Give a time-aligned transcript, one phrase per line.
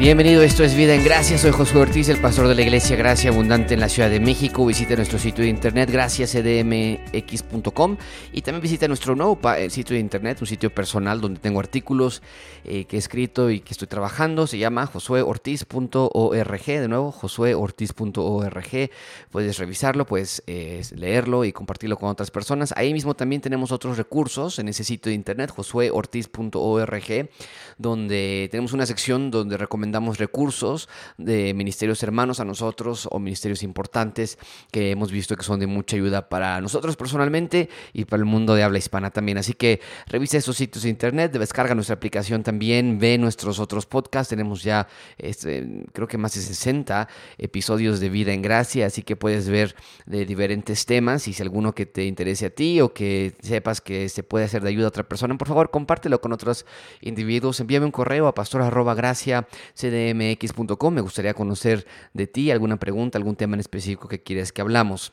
[0.00, 1.36] Bienvenido, esto es Vida en Gracia.
[1.36, 4.64] Soy Josué Ortiz, el pastor de la Iglesia Gracia Abundante en la Ciudad de México.
[4.64, 7.98] Visita nuestro sitio de internet graciascdmx.com
[8.32, 12.22] y también visita nuestro nuevo eh, sitio de internet, un sitio personal donde tengo artículos
[12.64, 14.46] eh, que he escrito y que estoy trabajando.
[14.46, 16.64] Se llama josueortiz.org.
[16.64, 18.90] De nuevo, josueortiz.org.
[19.30, 22.72] Puedes revisarlo, puedes eh, leerlo y compartirlo con otras personas.
[22.74, 27.28] Ahí mismo también tenemos otros recursos en ese sitio de internet, josueortiz.org,
[27.76, 33.62] donde tenemos una sección donde recomendamos damos recursos de ministerios hermanos a nosotros o ministerios
[33.62, 34.38] importantes
[34.70, 38.54] que hemos visto que son de mucha ayuda para nosotros personalmente y para el mundo
[38.54, 39.38] de habla hispana también.
[39.38, 44.30] Así que revisa esos sitios de internet, descarga nuestra aplicación también, ve nuestros otros podcasts.
[44.30, 49.16] Tenemos ya, este, creo que más de 60 episodios de Vida en Gracia, así que
[49.16, 49.74] puedes ver
[50.06, 54.08] de diferentes temas y si alguno que te interese a ti o que sepas que
[54.08, 56.66] se puede hacer de ayuda a otra persona, por favor compártelo con otros
[57.00, 57.60] individuos.
[57.60, 58.60] Envíame un correo a pastor
[58.94, 59.46] gracia
[59.80, 60.94] cdmx.com.
[60.94, 65.12] Me gustaría conocer de ti alguna pregunta, algún tema en específico que quieras que hablamos.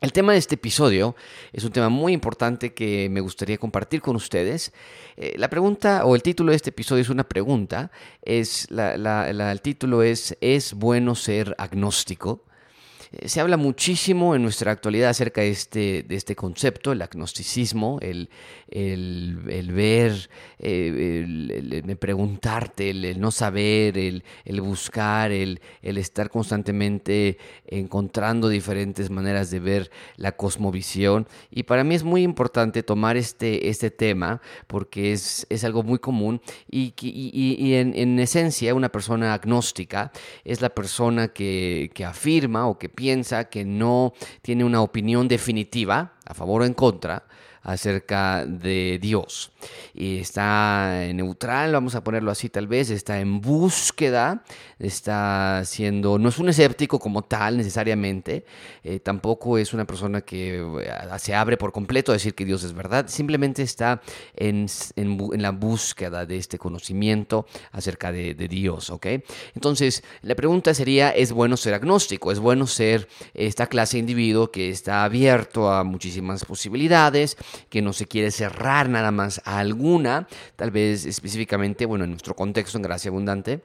[0.00, 1.16] El tema de este episodio
[1.52, 4.72] es un tema muy importante que me gustaría compartir con ustedes.
[5.16, 7.90] Eh, la pregunta o el título de este episodio es una pregunta.
[8.20, 12.44] Es el título es ¿Es bueno ser agnóstico?
[13.26, 18.28] Se habla muchísimo en nuestra actualidad acerca de este, de este concepto, el agnosticismo, el,
[18.68, 24.22] el, ver, eh, el, preguntarte, el, no saber, el,
[24.60, 31.28] buscar, el, estar constantemente encontrando diferentes maneras de ver la cosmovisión.
[31.50, 35.98] Y para mí es muy importante tomar este, este tema porque es, es algo muy
[35.98, 36.40] común
[36.70, 40.10] y, y, en, en, esencia una persona agnóstica
[40.44, 43.03] es la persona que, que afirma o que piensa
[43.44, 47.24] que no tiene una opinión definitiva a favor o en contra
[47.64, 49.50] acerca de Dios.
[49.94, 54.44] Y está neutral, vamos a ponerlo así tal vez, está en búsqueda,
[54.78, 58.44] está siendo, no es un escéptico como tal necesariamente,
[58.82, 62.64] eh, tampoco es una persona que eh, se abre por completo a decir que Dios
[62.64, 64.02] es verdad, simplemente está
[64.36, 69.06] en, la búsqueda de este conocimiento acerca de, Dios, ¿ok?
[69.54, 72.30] Entonces, la pregunta sería, ¿es bueno ser agnóstico?
[72.30, 76.13] ¿Es bueno ser esta clase de individuo que está abierto a muchísimas
[76.44, 77.36] posibilidades?
[77.68, 82.34] que no se quiere cerrar nada más a alguna, tal vez específicamente, bueno, en nuestro
[82.34, 83.62] contexto en Gracia Abundante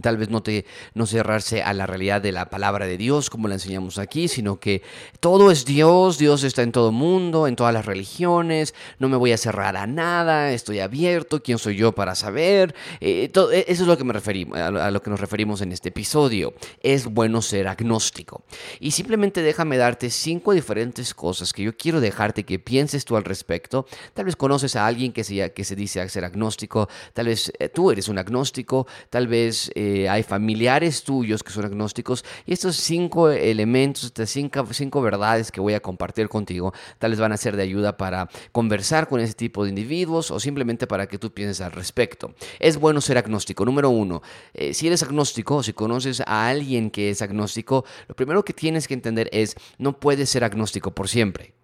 [0.00, 3.48] Tal vez no, te, no cerrarse a la realidad de la palabra de Dios como
[3.48, 4.82] la enseñamos aquí, sino que
[5.20, 9.32] todo es Dios, Dios está en todo mundo, en todas las religiones, no me voy
[9.32, 12.74] a cerrar a nada, estoy abierto, ¿quién soy yo para saber?
[13.00, 15.72] Eh, todo, e, eso es lo que me referimos, a lo que nos referimos en
[15.72, 16.54] este episodio.
[16.82, 18.44] Es bueno ser agnóstico.
[18.80, 23.24] Y simplemente déjame darte cinco diferentes cosas que yo quiero dejarte que pienses tú al
[23.24, 23.86] respecto.
[24.14, 27.68] Tal vez conoces a alguien que se, que se dice ser agnóstico, tal vez eh,
[27.68, 29.70] tú eres un agnóstico, tal vez...
[29.74, 35.50] Eh, hay familiares tuyos que son agnósticos y estos cinco elementos, estas cinco, cinco verdades
[35.50, 39.20] que voy a compartir contigo, tal vez van a ser de ayuda para conversar con
[39.20, 42.34] ese tipo de individuos o simplemente para que tú pienses al respecto.
[42.58, 43.64] Es bueno ser agnóstico.
[43.64, 44.22] Número uno,
[44.54, 48.88] eh, si eres agnóstico, si conoces a alguien que es agnóstico, lo primero que tienes
[48.88, 51.54] que entender es no puedes ser agnóstico por siempre.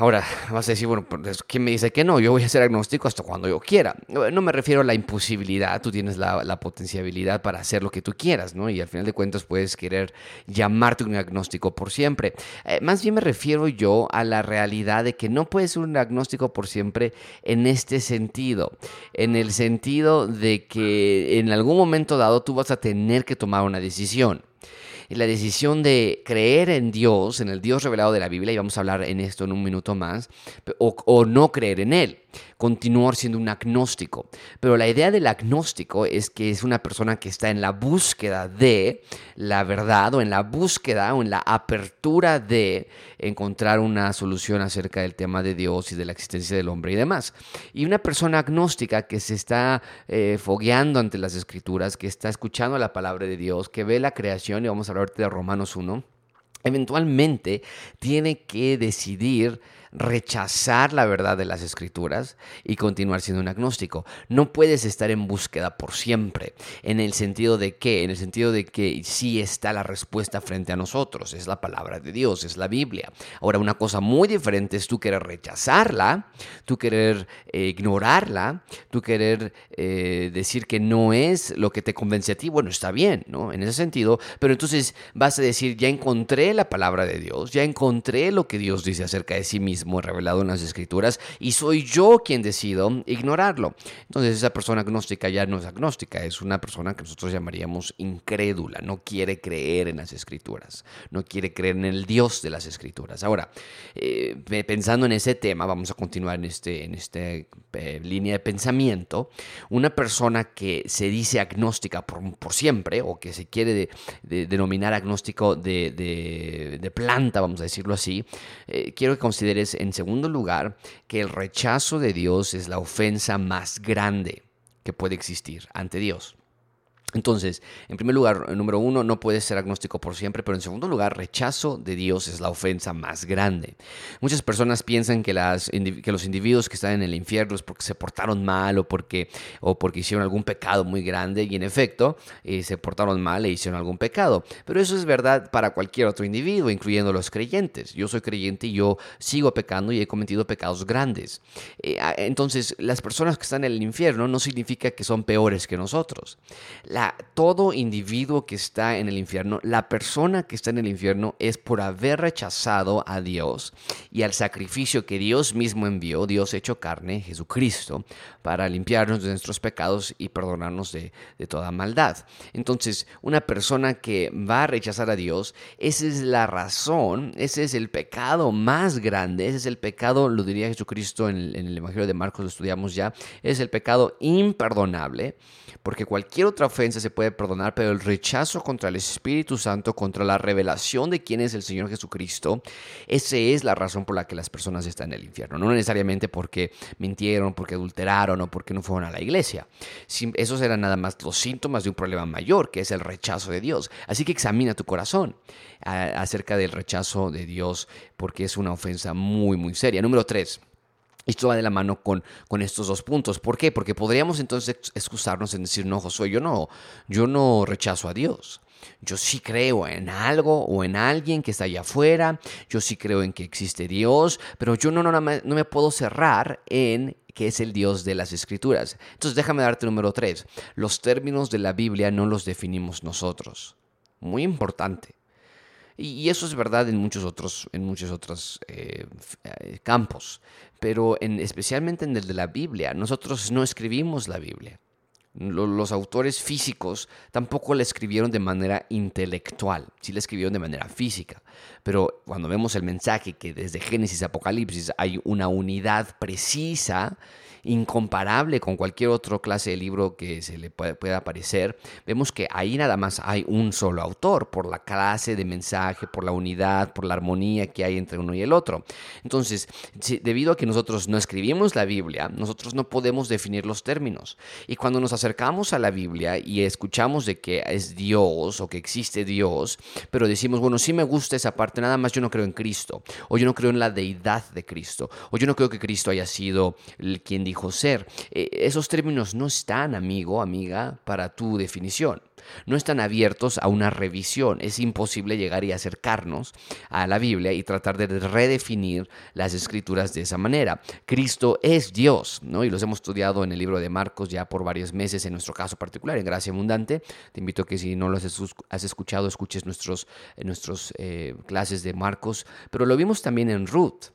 [0.00, 2.20] Ahora, vas a decir, bueno, pues, ¿quién me dice que no?
[2.20, 3.94] Yo voy a ser agnóstico hasta cuando yo quiera.
[4.08, 8.00] No me refiero a la imposibilidad, tú tienes la, la potencialidad para hacer lo que
[8.00, 8.70] tú quieras, ¿no?
[8.70, 10.14] Y al final de cuentas puedes querer
[10.46, 12.32] llamarte un agnóstico por siempre.
[12.64, 15.94] Eh, más bien me refiero yo a la realidad de que no puedes ser un
[15.98, 17.12] agnóstico por siempre
[17.42, 18.78] en este sentido.
[19.12, 23.64] En el sentido de que en algún momento dado tú vas a tener que tomar
[23.64, 24.44] una decisión
[25.08, 28.76] la decisión de creer en Dios, en el Dios revelado de la Biblia, y vamos
[28.76, 30.28] a hablar en esto en un minuto más,
[30.78, 32.19] o, o no creer en Él
[32.56, 34.28] continuar siendo un agnóstico.
[34.60, 38.48] Pero la idea del agnóstico es que es una persona que está en la búsqueda
[38.48, 39.02] de
[39.36, 42.88] la verdad o en la búsqueda o en la apertura de
[43.18, 46.96] encontrar una solución acerca del tema de Dios y de la existencia del hombre y
[46.96, 47.34] demás.
[47.72, 52.78] Y una persona agnóstica que se está eh, fogueando ante las escrituras, que está escuchando
[52.78, 56.02] la palabra de Dios, que ve la creación, y vamos a hablar de Romanos 1,
[56.64, 57.62] eventualmente
[57.98, 59.60] tiene que decidir
[59.92, 64.04] rechazar la verdad de las escrituras y continuar siendo un agnóstico.
[64.28, 66.54] No puedes estar en búsqueda por siempre.
[66.82, 68.04] ¿En el sentido de qué?
[68.04, 71.34] En el sentido de que sí está la respuesta frente a nosotros.
[71.34, 73.12] Es la palabra de Dios, es la Biblia.
[73.40, 76.28] Ahora, una cosa muy diferente es tú querer rechazarla,
[76.64, 82.32] tú querer eh, ignorarla, tú querer eh, decir que no es lo que te convence
[82.32, 82.48] a ti.
[82.48, 83.52] Bueno, está bien, ¿no?
[83.52, 84.20] En ese sentido.
[84.38, 88.58] Pero entonces vas a decir, ya encontré la palabra de Dios, ya encontré lo que
[88.58, 92.42] Dios dice acerca de sí mismo mismo revelado en las escrituras y soy yo quien
[92.42, 93.74] decido ignorarlo.
[94.02, 98.80] Entonces esa persona agnóstica ya no es agnóstica, es una persona que nosotros llamaríamos incrédula,
[98.82, 103.24] no quiere creer en las escrituras, no quiere creer en el Dios de las escrituras.
[103.24, 103.50] Ahora,
[103.94, 104.36] eh,
[104.66, 109.30] pensando en ese tema, vamos a continuar en este, en este eh, línea de pensamiento,
[109.68, 113.88] una persona que se dice agnóstica por, siempre o que se quiere
[114.22, 118.24] denominar agnóstico de, planta, vamos a decirlo así,
[118.66, 120.76] eh, quiero que consideres en segundo lugar
[121.06, 124.42] que el rechazo de Dios es la ofensa más grande
[124.82, 126.36] que puede existir ante Dios.
[127.14, 130.88] Entonces, en primer lugar, número uno, no puedes ser agnóstico por siempre, pero en segundo
[130.88, 133.76] lugar, rechazo de Dios es la ofensa más grande.
[134.20, 138.44] Muchas personas piensan que, los individuos que están en el infierno es porque se portaron
[138.44, 139.28] mal o porque,
[139.60, 143.50] o porque hicieron algún pecado muy grande y en efecto eh, se portaron mal e
[143.50, 144.44] hicieron algún pecado.
[144.64, 147.94] Pero eso es verdad para cualquier otro individuo, incluyendo los creyentes.
[147.94, 151.40] Yo soy creyente y yo sigo pecando y he cometido pecados grandes.
[151.82, 155.76] Eh, entonces, las personas que están en el infierno no significa que son peores que
[155.76, 156.38] nosotros.
[157.34, 161.58] Todo individuo que está en el infierno, la persona que está en el infierno es
[161.58, 163.72] por haber rechazado a Dios
[164.10, 168.04] y al sacrificio que Dios mismo envió, Dios hecho carne, Jesucristo,
[168.42, 171.12] para limpiarnos de nuestros pecados y perdonarnos de,
[171.48, 172.18] toda maldad.
[172.52, 177.74] Entonces, una persona que va a rechazar a Dios, esa es la razón, ese es
[177.74, 182.06] el pecado más grande, ese es el pecado, lo diría Jesucristo en en el Evangelio
[182.06, 183.12] de Marcos, lo estudiamos ya,
[183.42, 185.36] es el pecado imperdonable
[185.82, 190.24] porque cualquier otra ofensa se puede perdonar, pero el rechazo contra el Espíritu Santo, contra
[190.24, 192.62] la revelación de quién es el Señor Jesucristo,
[193.06, 195.58] esa es la razón por la que las personas están en el infierno.
[195.58, 199.66] No necesariamente porque mintieron, porque adulteraron o porque no fueron a la iglesia.
[200.34, 203.60] Esos eran nada más los síntomas de un problema mayor, que es el rechazo de
[203.60, 203.90] Dios.
[204.06, 205.36] Así que examina tu corazón
[205.82, 210.02] acerca del rechazo de Dios, porque es una ofensa muy, muy seria.
[210.02, 210.60] Número tres.
[211.30, 213.38] Esto va de la mano con, con estos dos puntos.
[213.38, 213.72] ¿Por qué?
[213.72, 216.68] Porque podríamos entonces excusarnos en decir, no, Josué, yo no,
[217.08, 218.60] yo no rechazo a Dios.
[219.00, 222.40] Yo sí creo en algo o en alguien que está allá afuera.
[222.68, 225.90] Yo sí creo en que existe Dios, pero yo no, no, me, no me puedo
[225.90, 228.98] cerrar en que es el Dios de las Escrituras.
[229.12, 230.46] Entonces déjame darte número tres.
[230.74, 233.76] Los términos de la Biblia no los definimos nosotros.
[234.20, 235.19] Muy importante.
[236.00, 239.04] Y eso es verdad en muchos otros, en muchos otros eh,
[239.44, 240.40] eh, campos,
[240.80, 242.94] pero en, especialmente en el de la Biblia.
[242.94, 244.80] Nosotros no escribimos la Biblia.
[245.34, 251.40] Los autores físicos tampoco la escribieron de manera intelectual, sí la escribieron de manera física.
[251.84, 257.16] Pero cuando vemos el mensaje que desde Génesis a Apocalipsis hay una unidad precisa,
[257.62, 262.76] incomparable con cualquier otro clase de libro que se le pueda aparecer, vemos que ahí
[262.76, 267.04] nada más hay un solo autor, por la clase de mensaje, por la unidad, por
[267.04, 268.84] la armonía que hay entre uno y el otro.
[269.22, 269.68] Entonces,
[270.22, 274.38] debido a que nosotros no escribimos la Biblia, nosotros no podemos definir los términos.
[274.66, 278.78] Y cuando nos acercamos a la Biblia y escuchamos de que es Dios o que
[278.78, 279.78] existe Dios,
[280.10, 283.02] pero decimos, bueno, sí me gusta esa parte, nada más yo no creo en Cristo,
[283.28, 286.10] o yo no creo en la deidad de Cristo, o yo no creo que Cristo
[286.10, 288.06] haya sido el quien dijo ser.
[288.30, 292.22] Eh, esos términos no están, amigo, amiga, para tu definición.
[292.64, 294.58] No están abiertos a una revisión.
[294.60, 296.54] Es imposible llegar y acercarnos
[296.88, 300.80] a la Biblia y tratar de redefinir las escrituras de esa manera.
[301.06, 302.64] Cristo es Dios, ¿no?
[302.64, 305.52] Y los hemos estudiado en el libro de Marcos ya por varios meses, en nuestro
[305.52, 307.02] caso particular, en Gracia Abundante.
[307.32, 311.94] Te invito a que si no lo has escuchado, escuches nuestros, nuestros eh, clases de
[311.94, 312.46] Marcos.
[312.70, 314.12] Pero lo vimos también en Ruth.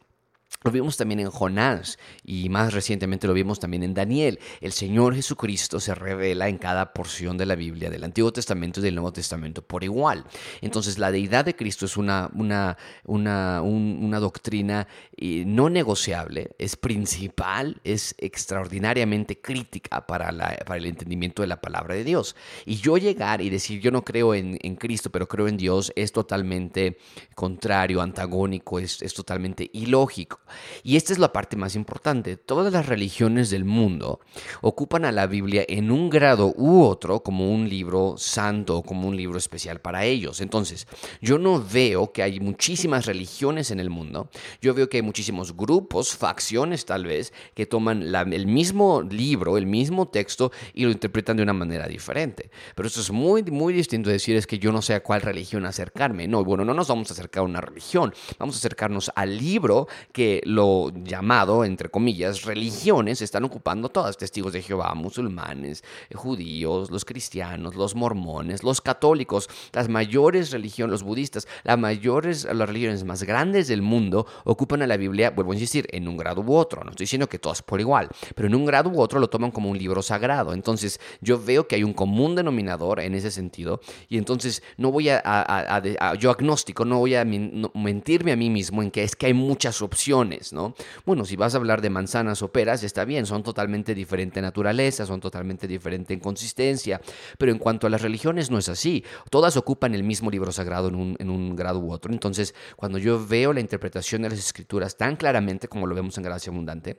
[0.66, 4.40] Lo vimos también en Jonás y más recientemente lo vimos también en Daniel.
[4.62, 8.84] El Señor Jesucristo se revela en cada porción de la Biblia, del Antiguo Testamento y
[8.84, 10.26] del Nuevo Testamento por igual.
[10.62, 16.76] Entonces la deidad de Cristo es una, una, una, una doctrina eh, no negociable, es
[16.78, 22.36] principal, es extraordinariamente crítica para, la, para el entendimiento de la palabra de Dios.
[22.66, 25.94] Y yo llegar y decir yo no creo en, en Cristo, pero creo en Dios,
[25.96, 26.98] es totalmente
[27.36, 30.40] contrario, antagónico, es, es totalmente ilógico.
[30.84, 32.38] Y esta es la parte más importante.
[32.38, 34.20] Todas las religiones del mundo
[34.62, 39.16] ocupan a la Biblia en un grado u otro como un libro santo, como un
[39.16, 40.42] libro especial para ellos.
[40.42, 40.88] Entonces,
[41.22, 44.30] yo no veo que hay muchísimas religiones en el mundo.
[44.62, 49.66] Yo veo que hay muchísimos grupos, facciones tal vez, que toman el mismo libro, el
[49.66, 52.50] mismo texto y lo interpretan de una manera diferente.
[52.76, 55.66] Pero esto es muy, muy distinto decir es que yo no sé a cuál religión
[55.66, 56.28] acercarme.
[56.28, 58.14] No, bueno, no nos vamos a acercar a una religión.
[58.40, 64.54] Vamos a acercarnos al libro que lo llamado, entre comillas, religiones están ocupando todas, testigos
[64.54, 65.84] de Jehová, musulmanes,
[66.14, 72.68] judíos, los cristianos, los mormones, los católicos, las mayores religiones, los budistas, las mayores, las
[72.68, 76.42] religiones más grandes del mundo ocupan a la Biblia, vuelvo a insistir, en un grado
[76.42, 79.20] u otro, no estoy diciendo que todas por igual, pero en un grado u otro
[79.20, 80.54] lo toman como un libro sagrado.
[80.54, 85.10] Entonces yo veo que hay un común denominador en ese sentido y entonces no voy
[85.10, 89.34] a, yo agnóstico, no voy a mentirme a mí mismo en que es que hay
[89.34, 90.76] muchas opciones, ¿no?
[91.06, 95.06] Bueno, si vas a hablar de manzanas o peras, está bien, son totalmente diferente naturaleza,
[95.06, 97.02] son totalmente diferente en consistencia,
[97.38, 100.88] pero en cuanto a las religiones no es así, todas ocupan el mismo libro sagrado
[100.90, 102.12] en un, en un grado u otro.
[102.12, 106.24] Entonces, cuando yo veo la interpretación de las escrituras tan claramente como lo vemos en
[106.24, 106.98] Gracia Abundante,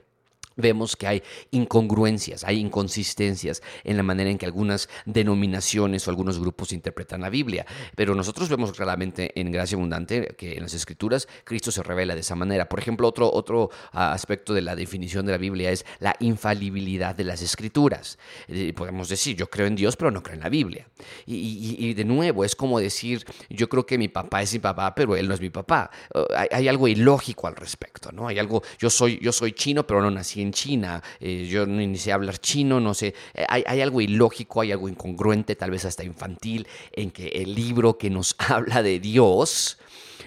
[0.57, 6.39] vemos que hay incongruencias, hay inconsistencias en la manera en que algunas denominaciones o algunos
[6.39, 7.67] grupos interpretan la Biblia.
[7.95, 12.21] Pero nosotros vemos claramente en Gracia Abundante que en las Escrituras Cristo se revela de
[12.21, 12.69] esa manera.
[12.69, 17.15] Por ejemplo, otro, otro ah, aspecto de la definición de la Biblia es la infalibilidad
[17.15, 18.19] de las Escrituras.
[18.49, 20.89] Eh, podemos decir, yo creo en Dios, pero no creo en la Biblia.
[21.27, 25.17] Y, de nuevo, es como decir, yo creo que mi papá es mi papá, pero
[25.17, 25.91] él no es mi papá.
[26.15, 28.29] Uh, hay, algo ilógico al respecto, ¿no?
[28.29, 31.81] Hay algo, yo soy, yo soy chino, pero no nací en China, eh, yo no
[31.81, 35.85] inicié a hablar chino, no sé, eh, hay, algo ilógico, hay algo incongruente, tal vez
[35.85, 39.79] hasta infantil, en que el libro que nos habla de Dios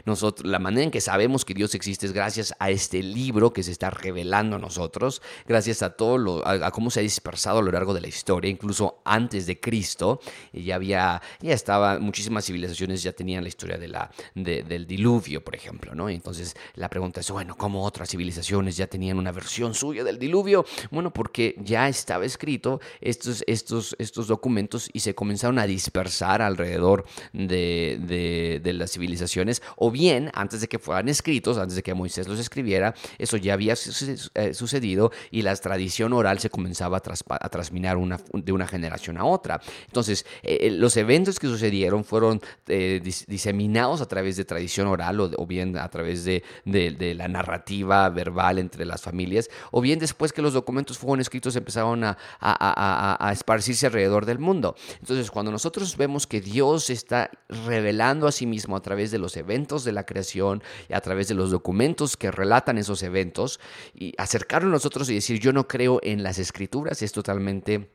[0.06, 3.64] nosotros, la manera en que sabemos que Dios existe es gracias a este libro que
[3.64, 7.62] se está revelando a nosotros, gracias a todo lo, a, cómo se ha dispersado a
[7.62, 10.20] lo largo de la historia, incluso antes de Cristo,
[10.54, 15.56] ya había, ya estaba, muchísimas civilizaciones ya tenían la historia de la, del diluvio, por
[15.56, 16.10] ejemplo, ¿no?
[16.10, 20.66] Entonces la pregunta es, bueno, ¿cómo otras civilizaciones ya tenían una versión suya del diluvio?
[20.92, 27.06] Bueno, porque ya estaba escrito estos, estos, estos documentos y se comenzaron a dispersar alrededor
[27.34, 31.94] de, de, de las civilizaciones, o bien antes de que fueran escritos, antes de que
[31.94, 37.50] Moisés los escribiera, eso ya había eh, sucedido y la tradición oral se comenzaba a,
[37.50, 39.62] transmitir una, de una generación a otra.
[39.88, 45.46] Entonces, eh, eh, los eventos que sucedieron fueron diseminados a través de tradición oral o,
[45.46, 50.54] bien a través de, la narrativa verbal entre las familias, o bien después que los
[50.54, 54.76] documentos fueron escritos empezaron a, a esparcirse alrededor del mundo.
[55.00, 59.36] Entonces, cuando nosotros vemos que Dios está revelando a sí mismo a través de los
[59.38, 63.60] eventos, de la creación y a través de los documentos que relatan esos eventos
[63.96, 67.90] y acercarnos a nosotros y decir yo no creo en las escrituras es totalmente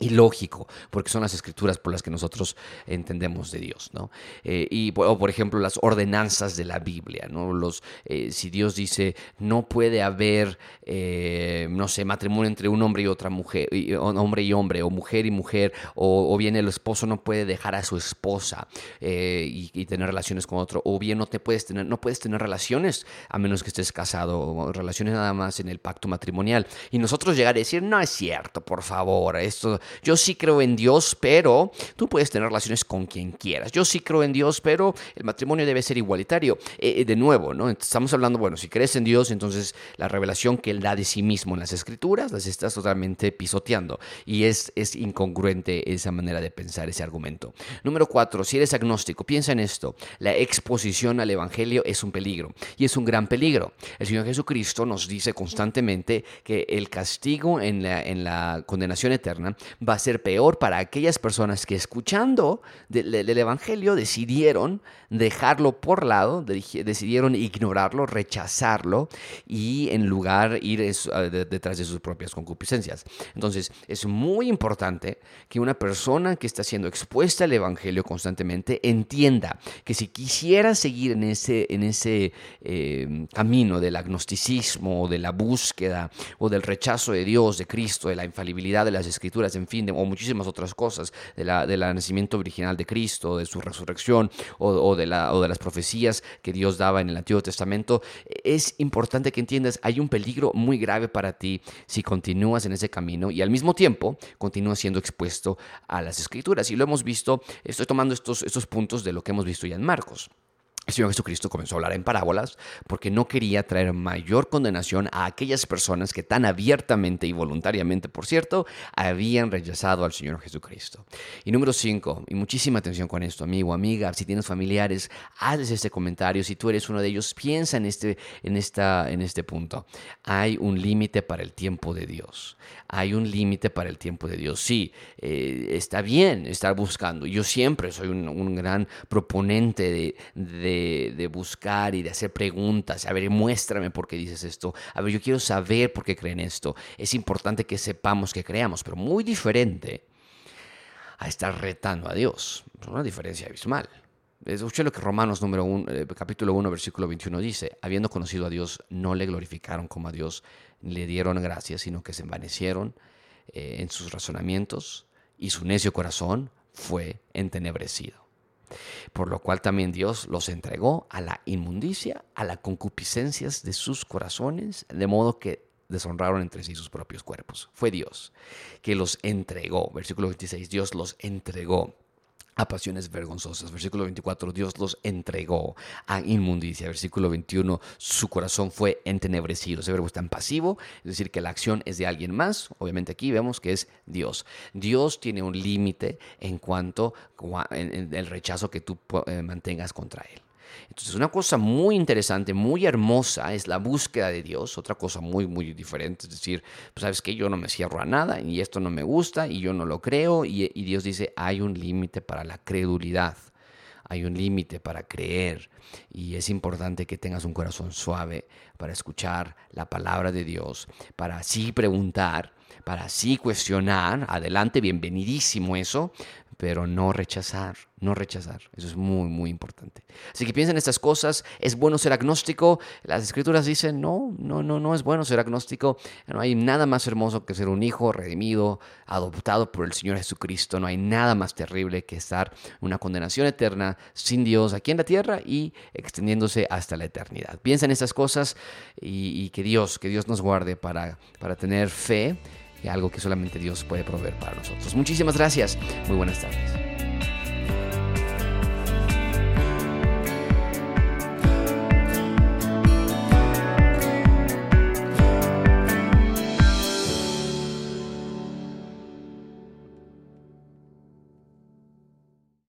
[0.00, 4.10] ilógico, porque son las escrituras por las que nosotros entendemos de Dios, ¿no?
[4.42, 7.52] Eh, y, o por ejemplo, las ordenanzas de la Biblia, ¿no?
[7.52, 13.02] Los, eh, si Dios dice, no puede haber, eh, no sé, matrimonio entre un hombre
[13.02, 17.22] y otra mujer, hombre y hombre, o mujer y mujer, o, bien el esposo no
[17.22, 18.66] puede dejar a su esposa
[19.00, 22.40] y, y, tener relaciones con otro, o bien no te puedes tener, no puedes tener
[22.40, 26.66] relaciones a menos que estés casado, o relaciones nada más en el pacto matrimonial.
[26.90, 30.76] Y nosotros llegar a decir, no es cierto, por favor, esto yo sí creo en
[30.76, 33.72] Dios, pero tú puedes tener relaciones con quien quieras.
[33.72, 36.58] Yo sí creo en Dios, pero el matrimonio debe ser igualitario.
[36.78, 37.68] Eh, eh, de nuevo, ¿no?
[37.70, 41.22] Estamos hablando, bueno, si crees en Dios, entonces la revelación que Él da de sí
[41.22, 43.98] mismo en las escrituras las estás totalmente pisoteando.
[44.24, 47.54] Y es, es incongruente esa manera de pensar, ese argumento.
[47.84, 49.96] Número cuatro, si eres agnóstico, piensa en esto.
[50.18, 53.72] La exposición al Evangelio es un peligro y es un gran peligro.
[53.98, 59.56] El Señor Jesucristo nos dice constantemente que el castigo en la, en la condenación eterna
[59.86, 66.42] va a ser peor para aquellas personas que escuchando del Evangelio decidieron dejarlo por lado,
[66.42, 69.08] decidieron ignorarlo, rechazarlo
[69.46, 73.04] y en lugar ir detrás de sus propias concupiscencias.
[73.34, 75.18] Entonces es muy importante
[75.48, 81.12] que una persona que está siendo expuesta al Evangelio constantemente entienda que si quisiera seguir
[81.12, 87.24] en ese, en ese eh, camino del agnosticismo, de la búsqueda o del rechazo de
[87.24, 91.12] Dios, de Cristo, de la infalibilidad de las escrituras, en fin, o muchísimas otras cosas,
[91.36, 95.48] de la, del nacimiento original de Cristo, de su resurrección o, de la, o de
[95.48, 98.02] las profecías que Dios daba en el Antiguo Testamento,
[98.44, 102.90] es importante que entiendas, hay un peligro muy grave para ti si continúas en ese
[102.90, 106.70] camino y al mismo tiempo continúas siendo expuesto a las escrituras.
[106.70, 109.76] Y lo hemos visto, estoy tomando estos, estos puntos de lo que hemos visto ya
[109.76, 110.28] en Marcos.
[110.90, 115.24] El Señor Jesucristo comenzó a hablar en parábolas porque no quería traer mayor condenación a
[115.24, 118.66] aquellas personas que tan abiertamente y voluntariamente, por cierto,
[118.96, 121.06] habían rechazado al Señor Jesucristo.
[121.44, 125.90] Y número cinco, y muchísima atención con esto, amigo, amiga, si tienes familiares, hazles este
[125.90, 126.42] comentario.
[126.42, 129.86] Si tú eres uno de ellos, piensa en este, en esta, en este punto.
[130.24, 132.56] Hay un límite para el tiempo de Dios.
[132.88, 134.58] Hay un límite para el tiempo de Dios.
[134.58, 137.26] Sí, eh, está bien estar buscando.
[137.26, 140.79] Yo siempre soy un, gran proponente de de,
[141.16, 143.06] de, buscar y de hacer preguntas.
[143.06, 144.74] A ver, muéstrame por qué dices esto.
[144.94, 146.74] A ver, yo quiero saber por qué creen esto.
[146.96, 150.06] Es importante que sepamos que creamos, pero muy diferente
[151.18, 152.64] a estar retando a Dios.
[152.88, 153.88] Una diferencia abismal.
[154.44, 158.82] Escuché lo que Romanos número eh, capítulo 1, versículo 21 dice, habiendo conocido a Dios,
[158.88, 160.42] no le glorificaron como a Dios,
[160.80, 162.94] le dieron gracias, sino que se envanecieron
[163.52, 165.06] eh, en sus razonamientos
[165.36, 168.19] y su necio corazón fue entenebrecido.
[169.12, 174.04] Por lo cual también Dios los entregó a la inmundicia, a las concupiscencias de sus
[174.04, 177.68] corazones, de modo que deshonraron entre sí sus propios cuerpos.
[177.72, 178.32] Fue Dios
[178.80, 179.90] que los entregó.
[179.92, 181.96] Versículo 26, Dios los entregó
[182.56, 183.70] a pasiones vergonzosas.
[183.70, 185.76] Versículo 24, Dios los entregó
[186.06, 186.86] a inmundicia.
[186.86, 189.80] Versículo 21, su corazón fue entenebrecido.
[189.80, 192.68] Ese verbo está en pasivo, es decir, que la acción es de alguien más.
[192.78, 194.46] Obviamente aquí vemos que es Dios.
[194.72, 197.14] Dios tiene un límite en cuanto
[197.70, 200.42] al rechazo que tú eh, mantengas contra Él.
[200.88, 204.78] Entonces, una cosa muy interesante, muy hermosa es la búsqueda de Dios.
[204.78, 206.62] Otra cosa muy, muy diferente es decir,
[206.94, 209.60] pues sabes que yo no me cierro a nada y esto no me gusta y
[209.60, 210.44] yo no lo creo.
[210.44, 213.36] Y, y Dios dice, hay un límite para la credulidad.
[214.10, 215.70] Hay un límite para creer
[216.10, 221.38] y es importante que tengas un corazón suave para escuchar la palabra de Dios, para
[221.38, 222.52] así preguntar,
[222.84, 224.26] para así cuestionar.
[224.28, 226.12] Adelante, bienvenidísimo eso,
[226.60, 228.60] pero no rechazar, no rechazar.
[228.76, 230.04] Eso es muy, muy importante.
[230.34, 231.42] Así que piensen estas cosas.
[231.58, 232.80] ¿Es bueno ser agnóstico?
[233.02, 235.96] Las escrituras dicen, no, no, no, no es bueno ser agnóstico.
[236.26, 240.78] No hay nada más hermoso que ser un hijo redimido, adoptado por el Señor Jesucristo.
[240.80, 244.98] No hay nada más terrible que estar en una condenación eterna sin Dios aquí en
[244.98, 247.58] la tierra y extendiéndose hasta la eternidad.
[247.62, 248.54] Piensa en estas cosas
[249.00, 252.36] y, y que Dios, que Dios nos guarde para, para tener fe
[252.82, 254.94] y algo que solamente Dios puede proveer para nosotros.
[254.94, 255.78] Muchísimas gracias.
[256.08, 256.89] Muy buenas tardes.